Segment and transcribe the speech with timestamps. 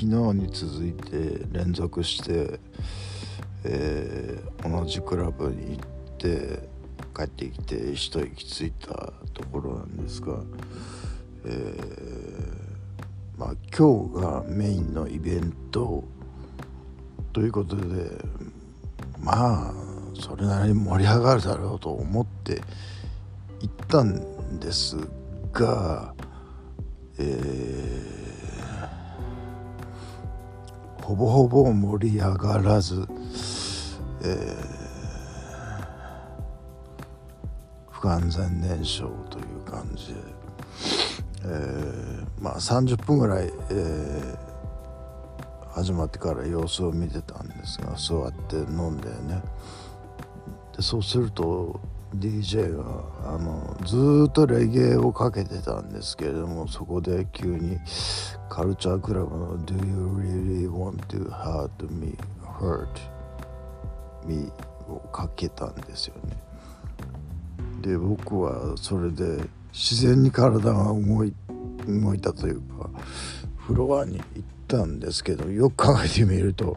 [0.00, 2.58] 昨日に続いて連続して、
[3.64, 6.70] えー、同じクラブに行って
[7.14, 8.88] 帰ってきて一息ついた
[9.34, 10.38] ところなんですが、
[11.44, 16.02] えー、まあ、今日がメインのイベント
[17.34, 18.10] ということで
[19.18, 19.74] まあ
[20.18, 22.62] それなりに盛り上がるだろうと思って
[23.60, 24.96] 行ったんです
[25.52, 26.14] が、
[27.18, 28.19] えー、
[31.10, 33.04] ほぼほぼ盛り上がらず、
[34.22, 34.56] えー、
[37.90, 40.14] 不完全燃焼という感じ。
[40.14, 40.20] で、
[41.46, 44.38] えー、まあ30分ぐらい、えー、
[45.72, 49.42] 始まってから様子を見てたんですが座って飲んでね。
[50.76, 51.80] でそうすると
[52.16, 52.84] DJ が
[53.34, 57.78] あのずっとレゲエをかけてたんですけれどもそこで急に
[58.48, 62.88] カルチャークラブの「Do you really want to hurt me hurt
[64.26, 64.50] me」
[64.88, 66.36] をかけたんですよね。
[67.82, 71.32] で僕はそれで自然に体が動い
[71.86, 72.90] 動いたというか
[73.56, 74.24] フロアに行っ
[74.66, 76.76] たんですけどよく考えてみると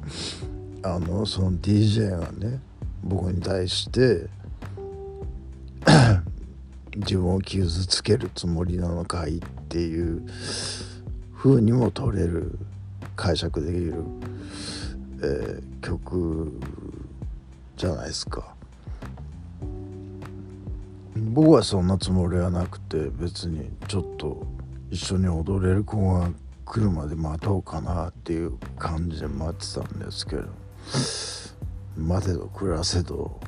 [0.84, 2.60] あのその DJ がね
[3.04, 4.28] 僕に対して
[6.96, 10.26] 自分を傷つけるつもりなのかいっていう
[11.36, 12.58] 風にも取れる
[13.16, 13.96] 解釈できる、
[15.22, 16.60] えー、曲
[17.76, 18.54] じゃないですか。
[21.16, 24.46] 僕はそんなつもりはなくて別にちょっと
[24.90, 26.30] 一緒に踊れる子が
[26.66, 30.44] 来るまで待とうかなっていう感じで待ってたんですけど
[31.98, 33.40] 待てど暮らせど、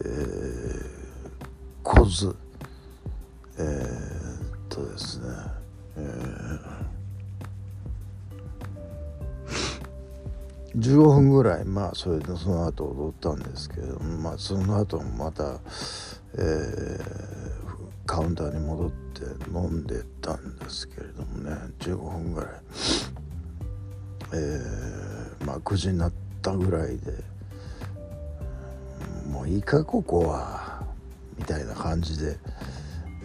[0.00, 0.88] えー、
[1.82, 2.34] 来ず
[3.58, 5.26] えー、っとですね、
[5.96, 15.60] えー、15分ぐらいまあそれでその後踊ったんですけどもまあその後もまた、
[16.34, 17.00] えー、
[18.06, 19.22] カウンターに戻って
[19.54, 21.56] 飲んでたんですけれどもね。
[21.80, 22.50] 15分ぐらい、
[24.32, 27.12] えー、まあ9時になったぐらいで
[29.30, 30.72] もういいかここは。
[31.38, 32.38] みたいな感じで。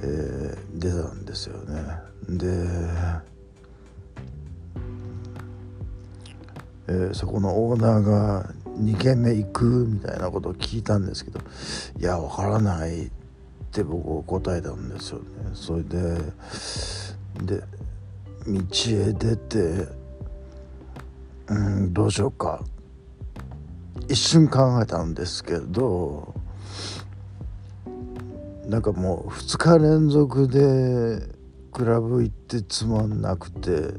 [0.03, 1.81] えー、出たんですよね。
[2.30, 2.47] で、
[6.88, 11.40] えー、そこのオーナーが2軒目行くみたいなことを聞いたんですけど
[12.00, 13.09] いやわからないっ
[13.72, 15.25] て僕答えたんですよね。
[15.53, 15.97] それで
[17.44, 17.62] で
[18.46, 19.88] 道へ出て
[21.47, 22.63] うんどうしようか。
[24.09, 26.34] 一瞬考えたんですけど
[28.68, 31.22] なんかもう2日連続で
[31.72, 33.94] クラブ行ってつまんなくて。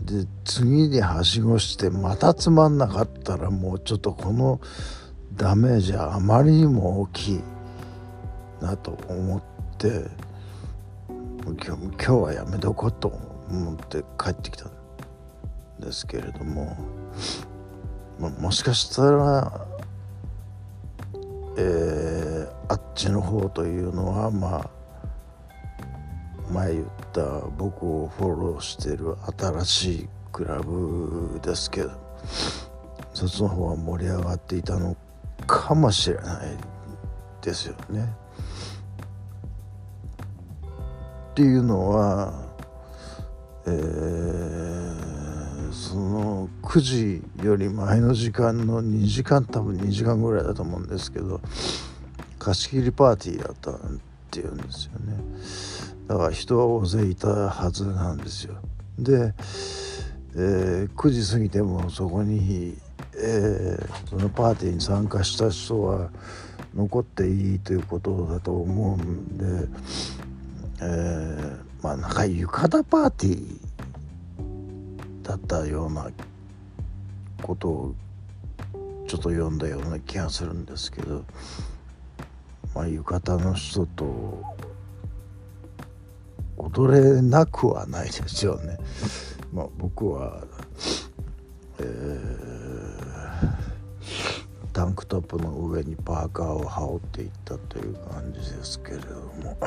[0.00, 4.58] で次にはしごしてまたつまんなかったらもうちょっとこの
[5.36, 7.40] ダメージあまりにも大きい
[8.62, 9.42] なと思っ
[9.76, 10.30] て。
[11.42, 11.56] 今
[11.96, 13.08] 日はやめとこうと
[13.48, 14.70] 思って帰ってきたん
[15.80, 16.76] ですけれども、
[18.18, 19.66] まもしかしたら
[21.56, 22.39] えー
[22.94, 24.70] ちの方というのはまあ
[26.50, 31.90] 前言った僕をフォローしてる新しいクラブですけど
[33.14, 34.96] そっちの方は盛り上がっていたの
[35.46, 36.56] かもしれない
[37.42, 38.12] ですよね。
[41.30, 42.34] っていうのは、
[43.66, 51.40] えー、その9時より前の時間の2時間多分2時間ぐらいだと思うんですけど
[52.40, 53.74] 貸し切りパーティーだったっ
[54.30, 55.16] ていうんですよね。
[56.08, 58.54] だから人は大勢いたはずなんですよ。
[58.98, 59.34] で、
[60.34, 62.76] えー、9時過ぎてもそこに、
[63.16, 66.10] えー、そのパーティーに参加した人は
[66.74, 69.68] 残っていいということだと思うんで、
[70.80, 76.10] えー、まあなんか浴衣パーティーだったような
[77.42, 77.94] ことを
[79.06, 81.24] ちょっと読んだような気がするんですけど
[82.80, 84.42] まあ、浴衣の人と
[86.56, 88.78] 踊れなくはないですよね。
[89.52, 90.42] まあ、僕は、
[91.78, 93.52] えー、
[94.72, 99.58] タンクトップの上にパーカーを羽織っていったという感じですけれども。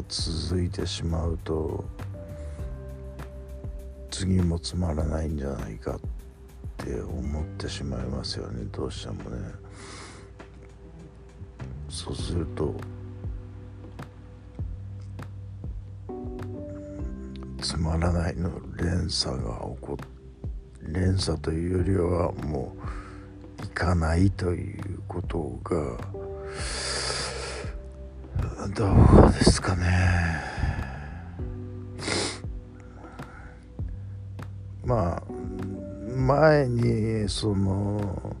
[0.00, 1.84] が続いてしまうと
[4.10, 6.00] 次もつまらないんじゃないかっ
[6.78, 8.64] て思ってしまいますよね。
[8.72, 9.52] どうしてもね。
[11.88, 12.74] そうすると
[17.60, 19.98] つまらないの連鎖が起こ
[20.82, 22.74] 連鎖というよりはも
[23.58, 25.98] う行かないということが
[28.68, 30.50] どうですかね。
[34.84, 35.22] まあ
[36.16, 38.36] 前にその、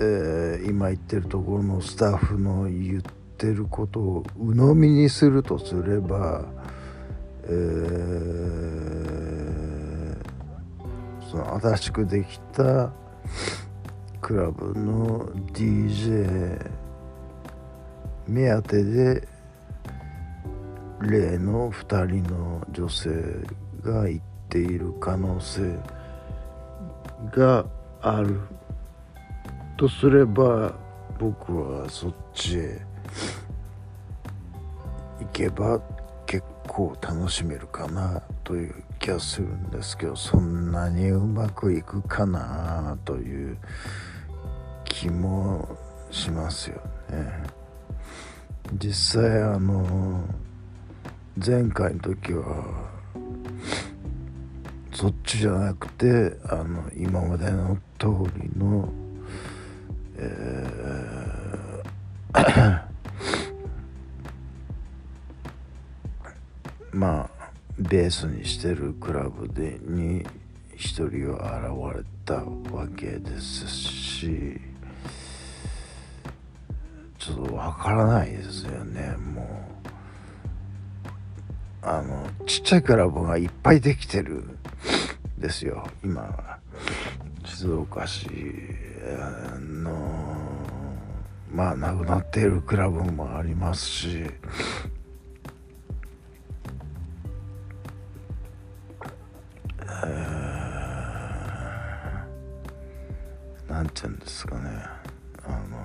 [0.00, 3.02] えー、今言ってるところのスタッフの言っ
[3.36, 6.44] てることを鵜呑みにするとすれば、
[7.44, 10.16] えー、
[11.30, 12.92] その新しくできた
[14.20, 16.85] クラブの DJ
[18.26, 19.28] 目当てで
[21.00, 23.10] 例の2人の女性
[23.82, 25.76] が行っている可能性
[27.32, 27.64] が
[28.00, 28.40] ある
[29.76, 30.74] とすれば
[31.18, 32.80] 僕はそっちへ
[35.20, 35.80] 行けば
[36.26, 43.58] 結構楽しめるかなという気がするんですけどそんなにうまくいくかなという
[44.84, 45.68] 気も
[46.10, 46.80] しますよ
[47.10, 47.55] ね。
[48.72, 50.22] 実際あの
[51.44, 52.86] 前回の時は
[54.92, 58.08] そっちじゃなくてあの今までの通
[58.40, 58.88] りの、
[60.16, 62.82] えー、
[66.96, 70.24] まあベースにしてるクラブでに
[70.74, 72.36] 一人は現れた
[72.74, 74.75] わけですし。
[77.26, 79.16] ちょっとわからないですよね。
[79.16, 79.46] もう。
[81.82, 84.44] あのちっちゃいクラブがいっぱいできてる
[85.36, 85.88] ですよ。
[86.04, 86.58] 今は。
[87.44, 88.28] 静岡市
[89.60, 89.92] の
[91.52, 94.22] まあなくなっているクラブもありますし。
[103.68, 104.70] なんて言うんですかね。
[105.44, 105.84] あの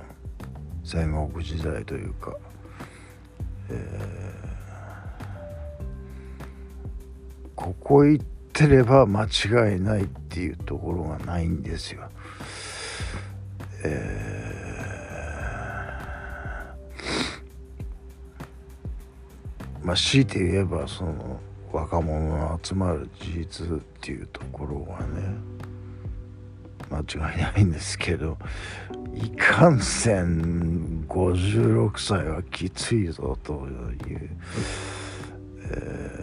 [0.84, 2.36] 戦国時代というか、
[3.70, 12.10] えー、ここ行ってれば間違いないっていうところがないんですよ。
[13.84, 21.40] えー、まあ強いて言えばその
[21.72, 25.22] 若者の集まる事実っていうところはね
[26.92, 28.38] 間違いないんですけど
[29.16, 34.30] いかんせん56歳はきついぞという、
[35.64, 36.22] え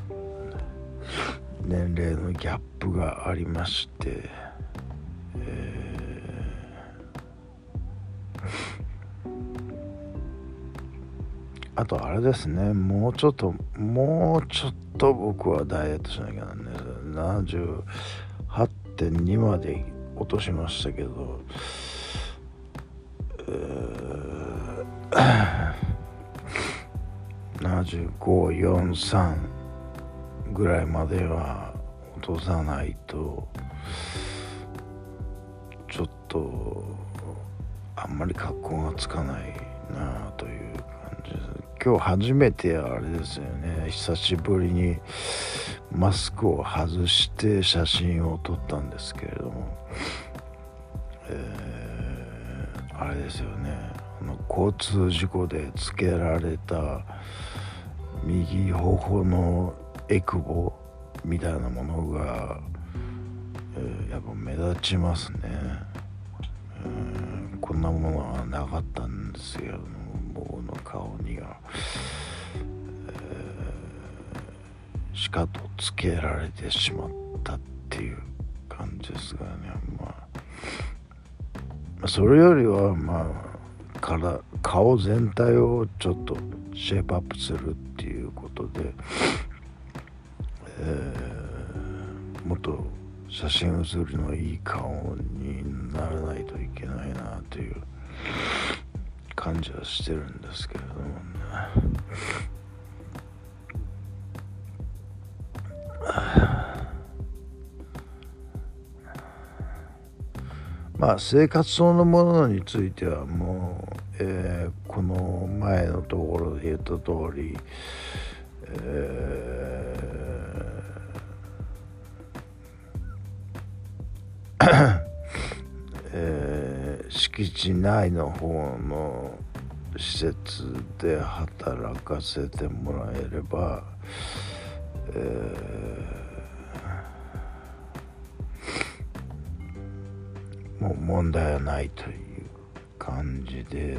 [0.00, 4.30] ー、年齢のギャップがありまして、
[5.38, 9.30] えー、
[11.74, 16.85] あとあれですねもうちょっともうちょっと僕はダイエットしなきゃなんね
[17.16, 19.84] 78.2まで
[20.16, 21.40] 落としましたけど、
[27.58, 29.36] 7543
[30.52, 31.72] ぐらいまでは
[32.18, 33.48] 落とさないと
[35.90, 36.84] ちょっと
[37.96, 39.54] あんまり格好がつかない
[39.90, 40.52] なという。
[41.86, 43.86] 今日初めてあれですよね。
[43.88, 44.96] 久しぶりに
[45.92, 49.68] マスクを外して写真を撮ったんですけれども、
[51.28, 53.70] えー、あれですよね。
[54.20, 57.04] あの交通事故でつけられた
[58.24, 59.72] 右頬の
[60.08, 60.72] エクボ
[61.24, 62.58] みたいなものが、
[63.76, 69.78] えー、やっぱ目立ちますね、えー、こんなものはなかったんですよ
[70.36, 71.56] 僕の顔には。
[75.14, 77.10] しかとつけられてしまっ
[77.42, 78.18] たっていう
[78.68, 80.14] 感じですがねま
[82.02, 83.26] あそれよりはま
[83.94, 86.36] あから顔全体をちょっと
[86.74, 88.92] シェイプアップするっていうことで、
[90.80, 92.84] えー、もっと
[93.28, 97.82] 写真写りのいい顔にならないといけないなという
[99.36, 101.06] 感じはしてるんですけれどもね。
[110.98, 117.56] まあ生活そのものについてはもう、えー、この前のところで言った通り、
[118.70, 125.05] えー
[127.36, 128.48] 敷地内の方
[128.88, 129.38] の
[129.98, 130.64] 施設
[130.98, 133.84] で働かせてもらえれば、
[135.10, 142.46] えー、もう問題はないという
[142.98, 143.98] 感じで、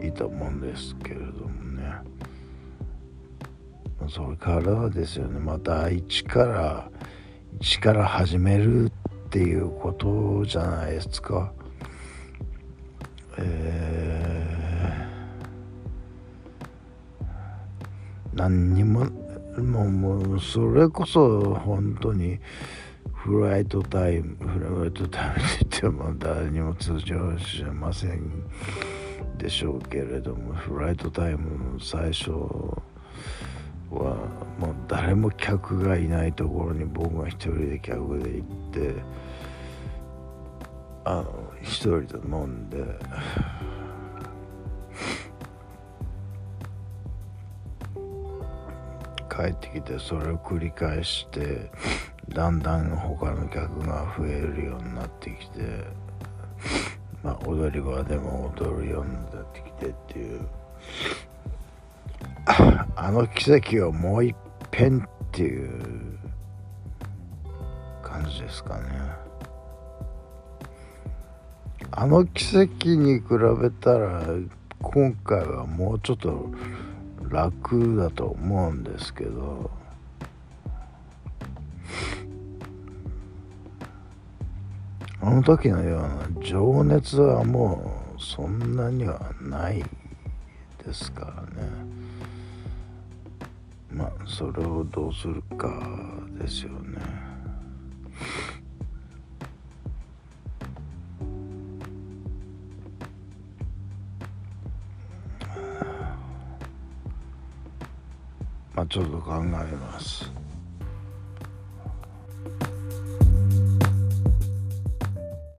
[0.00, 1.94] ー、いいと思うんですけれどもね。
[4.08, 5.38] それからはですよね。
[5.38, 6.90] また一から
[7.62, 8.90] 一から始めるっ
[9.30, 11.52] ていうことじゃないですか。
[13.38, 19.04] えー、何にも
[19.58, 22.40] もうもうそれこそ本当に
[23.14, 28.42] フライトタイムフライトタイムって言っても誰にも通常しません
[29.38, 32.32] でしょうけれどもフライトタイムの最初
[33.94, 34.16] は
[34.58, 38.94] もう誰も客がいないところに僕が一人で客で行って
[41.04, 42.78] あの一人で飲んで
[49.34, 51.70] 帰ってきてそれを繰り返して
[52.28, 55.60] だんだん他の客が増えるようになってきて
[57.22, 60.46] まあ踊り場でも踊るようになってきてっていう。
[62.94, 64.36] あの奇跡をもう一
[64.70, 66.18] 遍っていう
[68.02, 69.12] 感じですかね
[71.90, 73.24] あの奇跡に比
[73.60, 74.22] べたら
[74.80, 76.50] 今回はもうちょっと
[77.28, 79.70] 楽だと思うんですけど
[85.20, 89.84] あの時のような情熱はもうそんなにはない
[90.84, 92.01] ですからね。
[94.32, 95.68] それをどうするか
[96.40, 96.98] ですよね。
[108.74, 110.41] まあちょっと考えます。